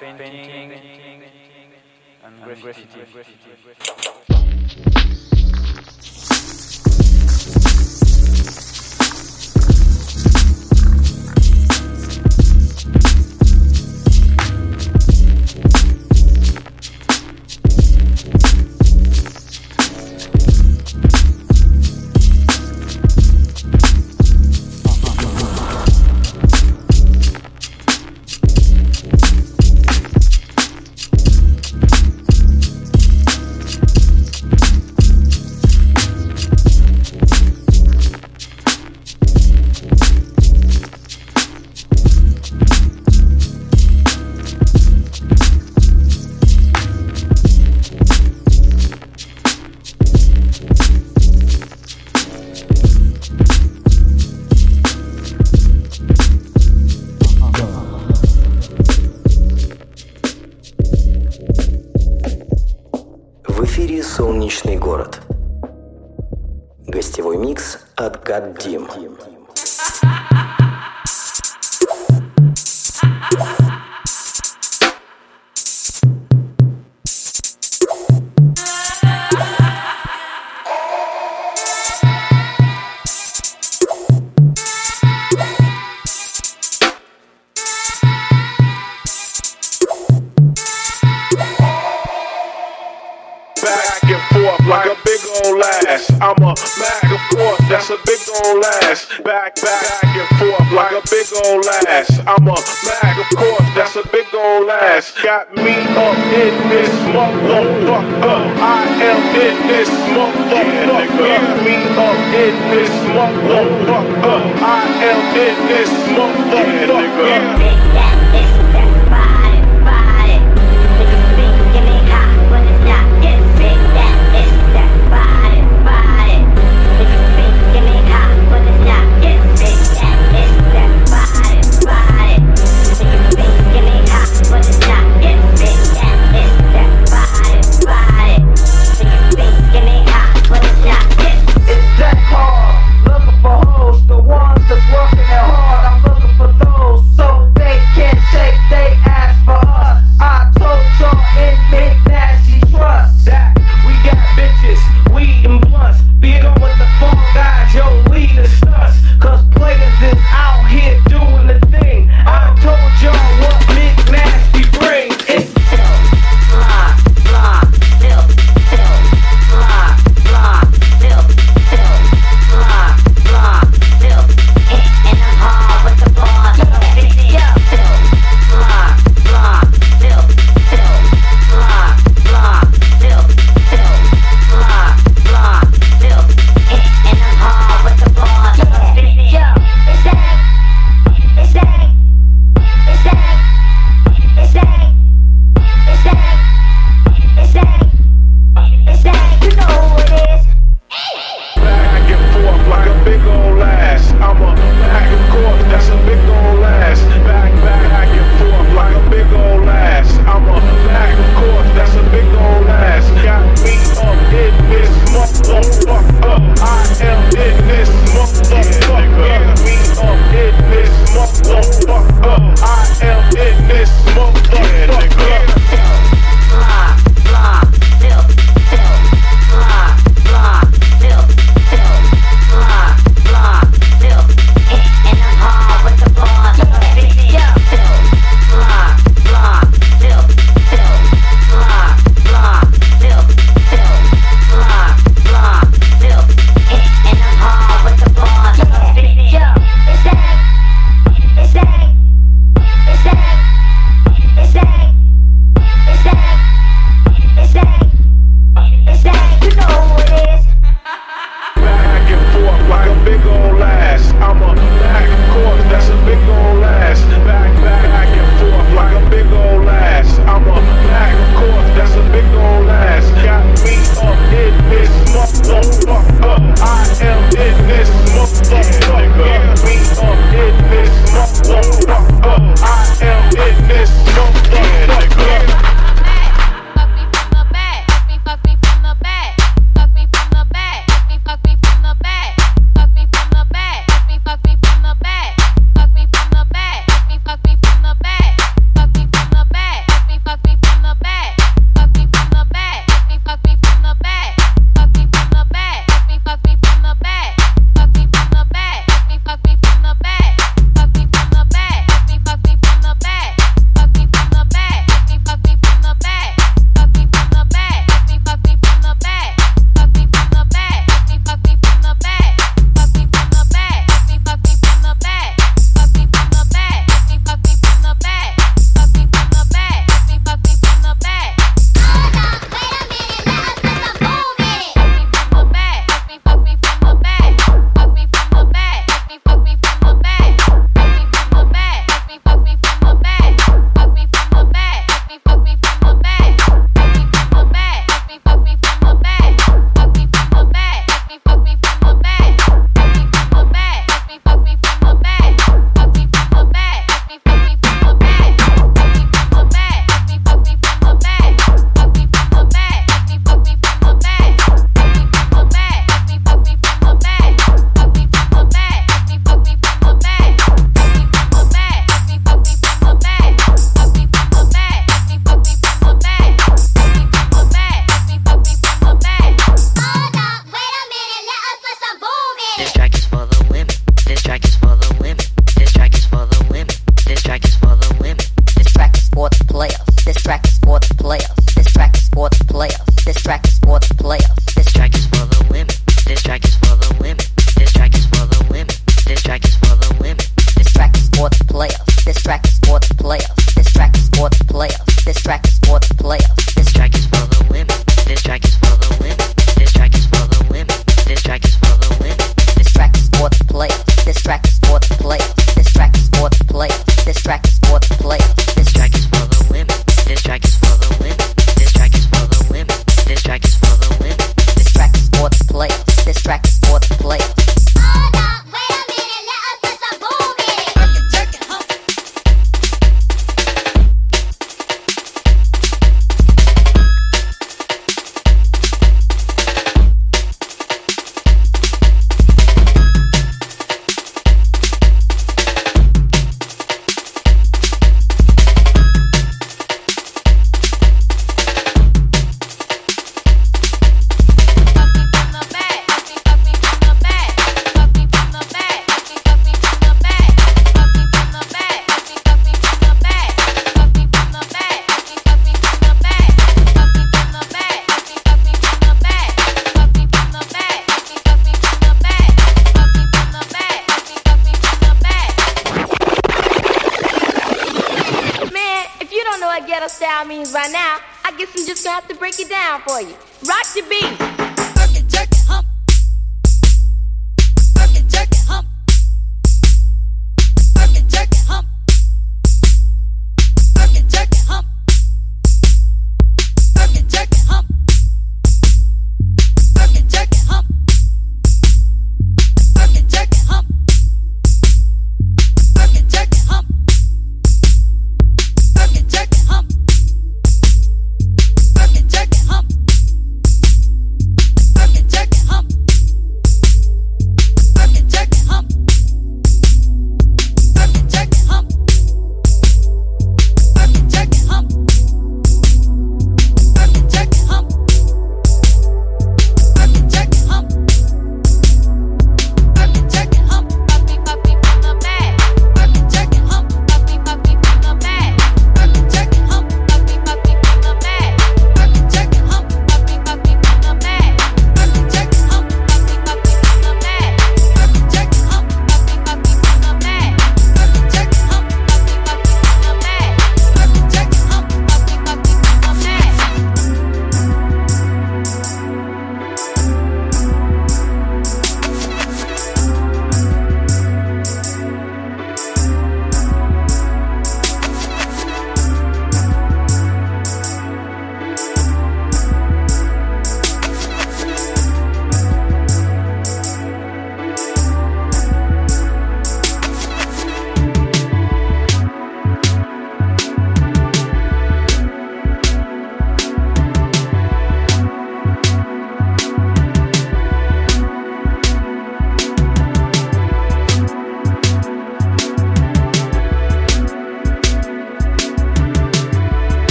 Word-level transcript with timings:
painting, 0.00 0.72
and 2.24 2.42
graffiti. 2.42 3.00
And 3.00 3.12
graffiti. 3.12 3.50
back 73.36 73.60
and 94.04 94.22
forth 94.30 94.66
like 94.66 94.86
a 94.86 94.96
big 95.04 95.20
old 95.44 95.62
ass. 95.62 96.10
I'm 96.20 96.36
a 96.42 96.54
back 96.54 97.04
and 97.04 97.20
forth 97.32 97.63
that's 97.74 97.90
a 97.90 97.98
big 98.06 98.20
old 98.46 98.64
ass. 98.64 99.08
Back, 99.24 99.56
back, 99.56 100.04
and 100.04 100.28
forth 100.38 100.70
like 100.70 100.92
a 100.92 101.02
big 101.10 101.26
old 101.44 101.66
ass. 101.66 102.20
I'm 102.20 102.46
a 102.46 102.54
mag, 102.54 103.18
of 103.18 103.26
course. 103.36 103.66
That's 103.74 103.96
a 103.96 104.06
big 104.12 104.32
old 104.32 104.70
ass. 104.70 105.10
Got 105.20 105.52
me 105.56 105.74
up 105.98 106.14
in 106.38 106.54
this 106.70 106.94
motherfucker. 107.10 107.98
I 108.62 108.86
am 109.02 109.18
in 109.42 109.66
this 109.66 109.90
motherfucker. 109.90 111.18
Get 111.18 111.42
me 111.66 111.74
up 111.98 112.14
in 112.30 112.54
this 112.70 112.94
motherfucker. 113.10 114.38
I 114.62 114.86
am 115.10 115.34
in 115.34 115.56
this 115.66 115.90
motherfucker. 116.14 118.03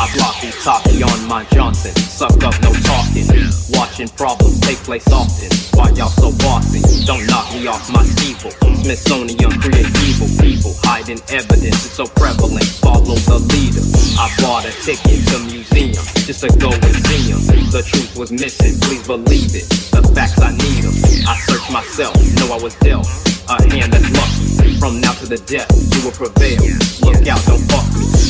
I 0.00 0.08
block 0.16 0.40
these 0.40 0.56
talkie 0.64 1.02
on 1.04 1.28
my 1.28 1.44
Johnson. 1.52 1.92
Suck 1.92 2.32
up, 2.40 2.56
no 2.64 2.72
talking. 2.88 3.28
Watching 3.76 4.08
problems 4.16 4.58
take 4.60 4.80
place 4.80 5.04
often. 5.12 5.52
Why 5.76 5.92
y'all 5.92 6.08
so 6.08 6.32
bossy? 6.40 6.80
Don't 7.04 7.20
knock 7.28 7.52
me 7.52 7.66
off 7.66 7.84
my 7.92 8.02
steeple. 8.02 8.50
Smithsonian 8.80 9.52
create 9.60 9.92
evil 10.08 10.32
people 10.40 10.72
hiding 10.88 11.20
evidence. 11.28 11.84
It's 11.84 12.00
so 12.00 12.06
prevalent. 12.16 12.64
Follow 12.80 13.12
the 13.28 13.44
leader. 13.52 13.84
I 14.16 14.32
bought 14.40 14.64
a 14.64 14.72
ticket 14.80 15.20
to 15.36 15.38
museum 15.52 16.00
just 16.24 16.48
to 16.48 16.50
go 16.56 16.72
and 16.72 16.96
see 17.04 17.36
him. 17.36 17.68
The 17.68 17.84
truth 17.84 18.16
was 18.16 18.32
missing. 18.32 18.80
Please 18.80 19.04
believe 19.04 19.52
it. 19.52 19.68
The 19.92 20.00
facts 20.16 20.40
I 20.40 20.56
need 20.56 20.80
them. 20.80 20.96
I 21.28 21.36
searched 21.44 21.70
myself. 21.70 22.16
Know 22.40 22.56
I 22.56 22.58
was 22.58 22.74
dealt 22.80 23.04
a 23.52 23.60
hand 23.68 23.92
that's 23.92 24.08
lucky. 24.16 24.78
From 24.80 25.00
now 25.00 25.12
to 25.20 25.26
the 25.26 25.36
death, 25.44 25.68
you 25.92 26.04
will 26.04 26.16
prevail. 26.16 26.56
Look 27.04 27.26
out, 27.28 27.44
don't 27.44 27.60
fuck 27.68 27.84
me. 27.98 28.29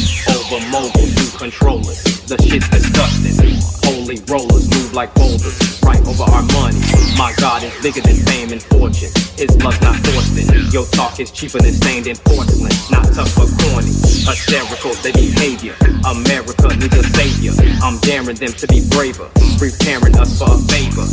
Over 0.52 0.66
mobile, 0.70 1.06
you 1.06 1.38
controllers. 1.38 2.02
The 2.26 2.36
shit's 2.42 2.68
disgusting. 2.70 3.79
Rollers 4.18 4.66
move 4.66 4.92
like 4.92 5.14
boulders. 5.14 5.54
Right 5.82 6.00
over 6.06 6.24
our 6.24 6.42
money. 6.58 6.80
My 7.14 7.32
God 7.38 7.62
is 7.62 7.70
bigger 7.82 8.00
than 8.00 8.16
fame 8.26 8.50
and 8.50 8.62
fortune. 8.62 9.10
His 9.38 9.54
love's 9.62 9.80
not 9.80 9.96
forced. 10.02 10.34
Your 10.74 10.86
talk 10.86 11.20
is 11.20 11.30
cheaper 11.30 11.58
than 11.58 11.74
stained 11.74 12.06
in 12.06 12.16
porcelain. 12.26 12.74
Not 12.90 13.06
tough 13.14 13.30
but 13.38 13.50
corny. 13.62 13.94
Hysterical, 14.26 14.94
they 15.02 15.12
behavior. 15.12 15.74
America 16.06 16.74
needs 16.74 16.96
a 16.98 17.04
savior. 17.14 17.54
I'm 17.82 17.98
daring 18.00 18.36
them 18.36 18.52
to 18.52 18.66
be 18.66 18.82
braver. 18.90 19.30
Preparing 19.58 20.18
us 20.18 20.38
for 20.38 20.50
a 20.50 20.58
favor. 20.66 21.06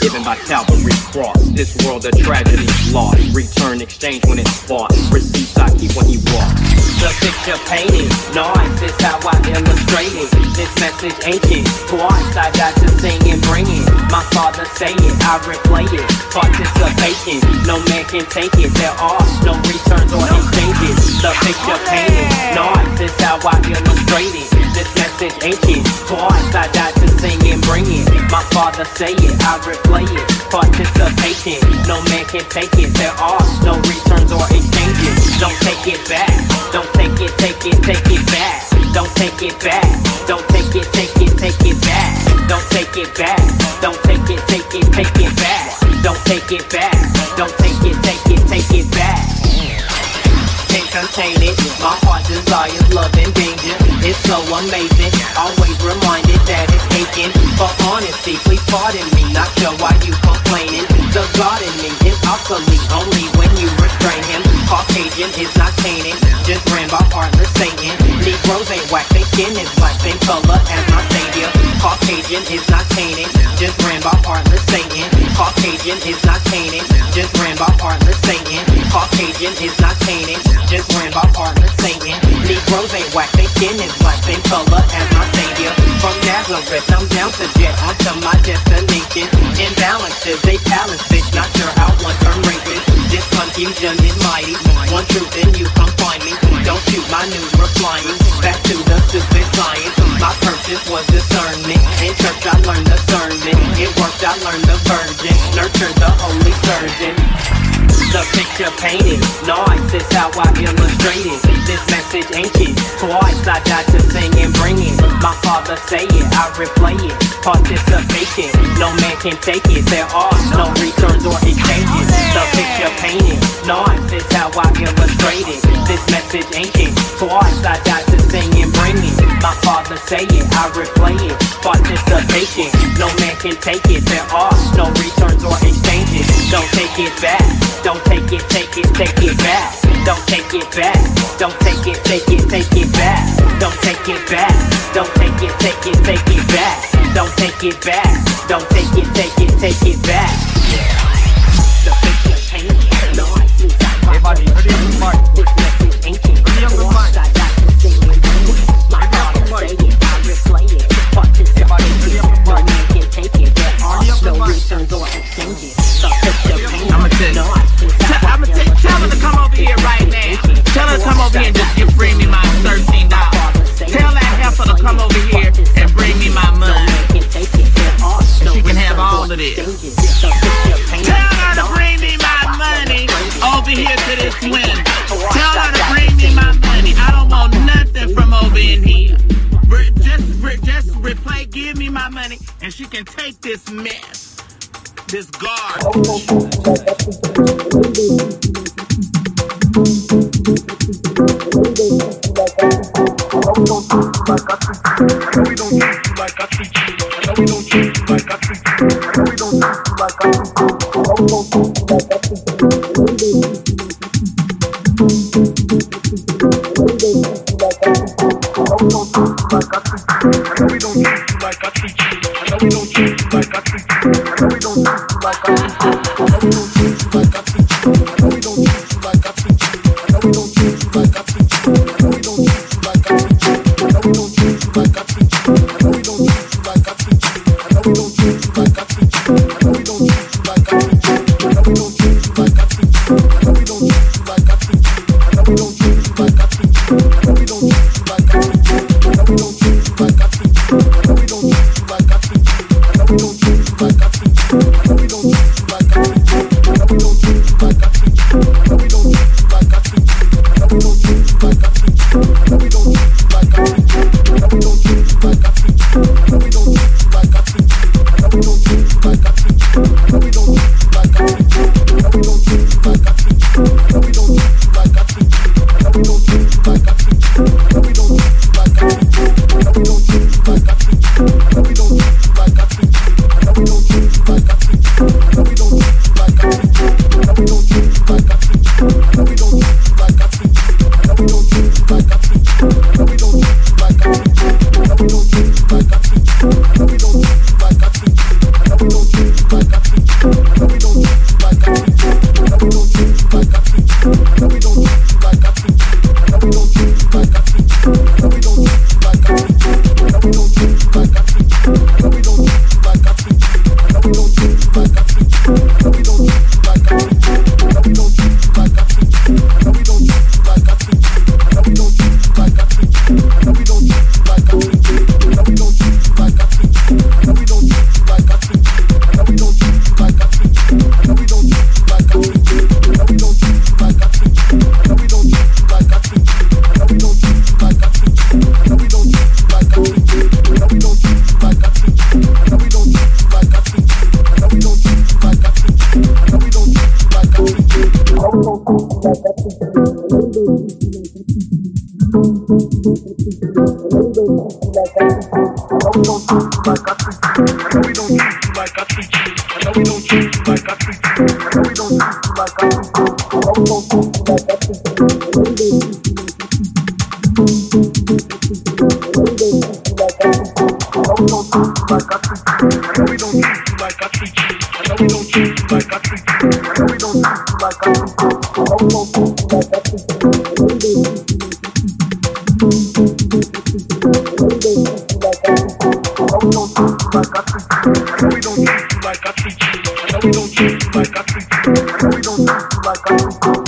Given 0.00 0.22
by 0.22 0.36
Calvary's 0.46 1.02
cross. 1.10 1.38
This 1.50 1.74
world 1.82 2.06
a 2.06 2.12
tragedy. 2.12 2.66
Lost. 2.94 3.18
Return 3.34 3.82
exchange 3.82 4.24
when 4.26 4.38
it's 4.38 4.62
bought. 4.68 4.90
Receipts 5.10 5.58
I 5.58 5.70
keep 5.74 5.90
when 5.98 6.06
he 6.06 6.18
walks. 6.30 6.60
The 7.02 7.10
picture 7.20 7.58
painted. 7.66 8.08
Nice 8.34 8.82
is 8.82 8.94
how 9.02 9.18
I 9.26 9.36
illustrate 9.50 10.14
it. 10.14 10.30
This 10.54 10.72
message 10.78 11.18
ancient. 11.26 11.66
Twice 11.88 12.36
got 12.52 12.76
to 12.82 12.88
sing 13.00 13.20
and 13.30 13.40
bring 13.48 13.64
it. 13.64 13.86
My 14.12 14.22
father 14.36 14.64
say 14.76 14.92
it. 14.92 15.14
I 15.24 15.38
replay 15.46 15.88
it. 15.88 16.04
Participation. 16.34 17.40
No 17.64 17.80
man 17.88 18.04
can 18.04 18.26
take 18.28 18.52
it. 18.58 18.70
There 18.74 18.96
are 19.00 19.24
no 19.46 19.54
returns 19.64 20.12
or 20.12 20.24
exchanges. 20.28 21.22
The 21.22 21.32
picture 21.40 21.80
painted. 21.88 22.28
Nice 22.52 23.00
is 23.00 23.16
how 23.22 23.40
I 23.40 23.56
illustrate 23.64 24.34
it. 24.34 24.48
This 24.74 24.90
message 24.98 25.36
ancient. 25.42 25.86
Twice 26.10 26.54
I 26.54 26.66
got 26.74 26.92
to 27.00 27.08
sing 27.22 27.40
and 27.48 27.62
bring 27.62 27.86
it. 27.86 28.10
My 28.28 28.42
father 28.52 28.84
say 28.84 29.14
it. 29.14 29.34
I 29.40 29.58
replay 29.64 30.04
it. 30.04 30.26
Participation. 30.50 31.60
No 31.88 32.02
man 32.10 32.24
can 32.26 32.44
take 32.50 32.74
it. 32.76 32.90
There 32.98 33.14
are 33.22 33.42
no 33.64 33.78
returns 33.78 34.32
or 34.32 34.44
exchanges. 34.50 35.38
Don't 35.40 35.56
take 35.62 35.86
it 35.86 36.02
back. 36.08 36.30
Don't 36.72 36.92
take 36.94 37.14
it, 37.20 37.32
take 37.38 37.64
it, 37.66 37.82
take 37.82 38.10
it 38.10 38.26
back. 38.26 38.62
Don't 38.92 39.14
take 39.16 39.42
it 39.42 39.58
back. 39.62 39.86
Don't 40.26 40.46
take 40.48 40.74
it, 40.74 40.92
take 40.92 41.16
it, 41.22 41.38
take 41.38 41.66
it 41.66 41.80
back. 41.82 42.23
Don't 42.48 42.66
take 42.70 42.96
it 42.96 43.10
back. 43.16 43.40
Don't 43.80 43.96
take 44.04 44.28
it, 44.28 44.40
take 44.48 44.68
it, 44.74 44.86
take 44.92 45.16
it 45.16 45.32
back. 45.36 45.80
Don't 46.02 46.20
take 46.28 46.52
it 46.52 46.68
back. 46.70 46.92
Don't 47.36 47.52
take 47.58 47.80
it, 47.88 47.96
take 48.04 48.26
it, 48.36 48.40
take 48.48 48.70
it 48.76 48.90
back. 48.92 49.24
Can't 50.68 50.90
contain 50.92 51.40
it. 51.40 51.56
My 51.80 51.96
heart 52.04 52.26
desires 52.26 52.84
love 52.92 53.14
and 53.16 53.32
danger. 53.34 53.76
It's 54.04 54.18
so 54.28 54.36
amazing. 54.60 55.12
Always 55.40 55.76
reminded 55.80 56.40
that 56.44 56.66
it's 56.68 56.86
aching. 57.00 57.32
For 57.56 57.70
honesty, 57.88 58.36
please 58.44 58.62
pardon 58.68 59.06
me. 59.16 59.32
Not 59.32 59.48
sure 59.58 59.72
why 59.80 59.96
you 60.04 60.12
complaining. 60.20 60.84
The 61.16 61.24
God 61.38 61.62
in 61.64 61.74
me 61.80 61.90
is 62.10 62.18
obsolete 62.28 62.86
only 62.92 63.24
when. 63.38 63.43
Caucasian 64.68 65.30
is 65.38 65.52
not 65.56 65.72
tainted. 65.84 66.16
Just 66.44 66.64
ran 66.72 66.88
by 66.88 67.00
heartless 67.12 67.48
Satan. 67.56 67.92
Negroes 68.20 68.68
ain't 68.70 68.84
whack. 68.92 69.08
They 69.12 69.24
skin 69.32 69.52
is 69.56 69.70
black. 69.76 69.96
Same 70.00 70.18
color 70.24 70.60
as 70.60 70.84
my 70.92 71.00
savior. 71.12 71.48
Caucasian 71.80 72.44
is 72.52 72.64
not 72.68 72.84
tainted. 72.92 73.28
Just 73.56 73.76
ran 73.84 74.00
by 74.04 74.12
heartless 74.24 74.64
Satan. 74.68 75.08
Caucasian 75.36 75.98
is 76.04 76.20
not 76.24 76.40
tainted. 76.48 76.84
Just 77.12 77.32
ran 77.40 77.56
by 77.56 77.70
heartless 77.80 78.18
Satan. 78.24 78.60
Caucasian 78.92 79.54
is 79.60 79.76
not 79.80 79.96
tainted. 80.04 80.40
Just 80.68 80.88
ran 80.96 81.12
by 81.12 81.24
heartless 81.36 81.72
Satan. 81.80 82.16
Negroes 82.44 82.92
ain't 82.92 83.10
whack. 83.14 83.30
They 83.36 83.48
skin 83.56 83.76
is 83.80 83.94
black. 84.00 84.20
Same 84.24 84.42
color 84.48 84.82
as 84.84 85.08
my 85.16 85.24
savior. 85.36 85.72
From 86.00 86.16
Nazareth, 86.24 86.88
I'm 86.92 87.06
down 87.08 87.30
to 87.40 87.46
jet 87.56 87.74
onto 87.84 88.12
my 88.20 88.36
destination. 88.44 89.28
Imbalances, 89.56 90.40
they 90.44 90.58
balance 90.68 91.04
bitch. 91.08 91.28
Not 91.36 91.48
sure 91.56 91.72
how 91.76 91.92
one 92.04 92.16
turn 92.20 92.40
racist. 92.48 92.84
This 93.08 93.26
confusion 93.32 93.96
is 94.04 94.16
mighty. 94.24 94.53
One 94.92 95.04
truth 95.10 95.34
in 95.36 95.54
you, 95.54 95.66
come 95.74 95.90
find 95.98 96.22
me. 96.24 96.32
Don't 96.64 96.80
shoot 96.88 97.04
my 97.10 97.24
news, 97.26 97.52
replying. 97.58 98.16
Back 98.40 98.58
to 98.70 98.74
the 98.78 98.96
stupid 99.10 99.46
science. 99.54 99.96
My 100.20 100.32
purpose 100.40 100.84
was 100.88 101.04
discernment. 101.10 101.82
In 102.00 102.12
church, 102.16 102.44
I 102.46 102.56
learned 102.64 102.86
the 102.86 102.98
sermon. 103.10 103.58
It 103.76 103.90
worked, 104.00 104.22
I 104.22 104.34
learned 104.46 104.64
the 104.64 104.78
virgin. 104.88 105.36
Nurtured 105.58 105.96
the 106.00 106.10
holy 106.22 106.54
surgeon. 106.64 107.16
The 108.14 108.22
picture 108.30 108.70
painted, 108.78 109.18
nice 109.42 109.92
is 109.92 110.06
how 110.14 110.30
I 110.38 110.46
illustrate 110.62 111.26
it. 111.26 111.40
This 111.66 111.82
message 111.90 112.30
ancient, 112.32 112.78
twice 112.98 113.42
I 113.48 113.58
got 113.66 113.84
to 113.90 114.00
sing 114.10 114.32
and 114.38 114.54
bring 114.54 114.78
it. 114.78 115.03
My 115.24 115.32
father 115.40 115.80
say 115.88 116.04
it, 116.04 116.26
I 116.36 116.52
replay 116.52 117.00
it. 117.00 117.16
Participation, 117.40 118.52
no 118.76 118.92
man 119.00 119.16
can 119.24 119.40
take 119.40 119.64
it. 119.72 119.80
There 119.88 120.04
are 120.12 120.36
no 120.52 120.68
returns 120.76 121.24
or 121.24 121.40
exchanges. 121.40 122.08
The 122.36 122.44
picture 122.52 122.92
painted, 123.00 123.40
nice 123.64 124.04
is 124.12 124.28
how 124.36 124.52
I 124.52 124.68
illustrate 124.76 125.48
it. 125.48 125.64
This 125.88 126.04
message 126.12 126.44
ancient, 126.52 126.92
twice 127.16 127.56
I 127.64 127.80
got 127.88 128.04
to 128.12 128.20
sing 128.28 128.52
and 128.52 128.68
bring 128.76 129.00
it. 129.00 129.16
My 129.40 129.56
father 129.64 129.96
say 129.96 130.28
it, 130.28 130.44
I 130.60 130.68
replay 130.76 131.16
it. 131.16 131.36
Participation, 131.64 132.68
no 133.00 133.08
man 133.16 133.32
can 133.40 133.56
take 133.64 133.88
it. 133.88 134.04
There 134.04 134.28
are 134.28 134.52
no 134.76 134.92
returns 134.92 135.40
or 135.40 135.56
exchanges. 135.64 136.23
Don't 136.50 136.68
take 136.72 136.98
it 136.98 137.14
back. 137.20 137.40
Don't 137.82 138.02
take 138.04 138.30
it, 138.32 138.42
take 138.48 138.76
it, 138.78 138.88
take 138.94 139.22
it 139.22 139.36
back. 139.38 139.74
Don't 140.04 140.20
take 140.26 140.54
it 140.54 140.70
back. 140.76 140.96
Don't 141.38 141.54
take 141.60 141.86
it, 141.86 141.98
take 142.04 142.28
it, 142.28 142.48
take 142.48 142.72
it 142.76 142.92
back. 142.92 143.20
Don't 143.60 143.74
take 143.82 144.08
it 144.08 144.22
back. 144.30 144.52
Don't 144.94 145.10
take 145.16 145.42
it, 145.42 145.52
take 145.60 145.86
it, 145.86 145.98
take 146.04 146.28
it 146.30 146.46
back. 146.48 146.76
Don't 147.14 147.32
take 147.36 147.64
it 147.64 147.80
back. 147.84 148.06
Don't 148.48 148.68
take 148.70 148.96
it, 148.96 149.08
take 149.14 149.38
it, 149.40 149.52
take 149.58 149.82
it 149.82 150.02
back. 150.06 150.30
The 151.84 151.92
picture 152.02 152.38
painted, 152.48 153.16
no, 153.16 153.24
I 153.24 153.46
see 153.56 153.68
that. 153.68 153.94
Everybody, 154.06 154.44
ready 154.46 154.70
on 154.72 154.80
the 154.84 154.98
mic. 155.02 155.18
This 155.34 155.50
message 155.58 156.06
ancient. 156.06 156.38
Ready 156.48 156.64
on 156.64 156.76
the. 156.76 156.84
Twice 156.84 157.16
I 157.16 157.26
got 157.34 157.50
to 157.56 157.70
sing 157.80 157.98
it. 158.08 158.20
My 158.90 159.04
father 159.10 159.44
say 159.58 159.74
it, 159.74 159.94
I 160.00 160.20
replay 160.22 160.66
it. 160.70 160.86
Participation, 161.12 162.44
no 162.44 162.54
man 162.54 162.86
can 162.88 163.10
take 163.10 163.34
it. 163.40 163.63
There 164.24 164.32
are 164.32 164.38
Ready 164.40 164.40
up 164.40 164.40
the 164.40 164.40
no 164.40 164.46
mic. 164.46 164.54
returns 164.54 164.92
or 164.92 165.06
exchanges. 165.06 165.76
The 166.00 166.08
picture 166.22 166.68
painted, 166.68 166.92
I'ma 166.92 167.08
tell 167.08 167.28
you. 167.28 167.34
no, 167.34 167.44
I 167.44 167.63
I 388.06 388.16
treat 388.18 388.44
you 388.44 388.64
like 389.04 389.26
I 389.26 389.32
treat 389.32 389.60
you. 389.60 389.82
I 390.02 390.12
know 390.12 390.20
we 390.24 390.32
don't 390.32 390.52
treat 390.52 390.84
you 390.84 390.90
like 390.94 391.16
I 391.16 391.22
treat 391.24 391.48
you. 391.50 391.72
I 391.72 392.02
know 392.02 392.10
we 392.16 392.22
don't 392.22 392.46
treat 392.46 392.72
you 392.72 392.82
like 392.84 393.10
I 393.10 393.18
treat 393.18 393.56
you. 393.58 393.63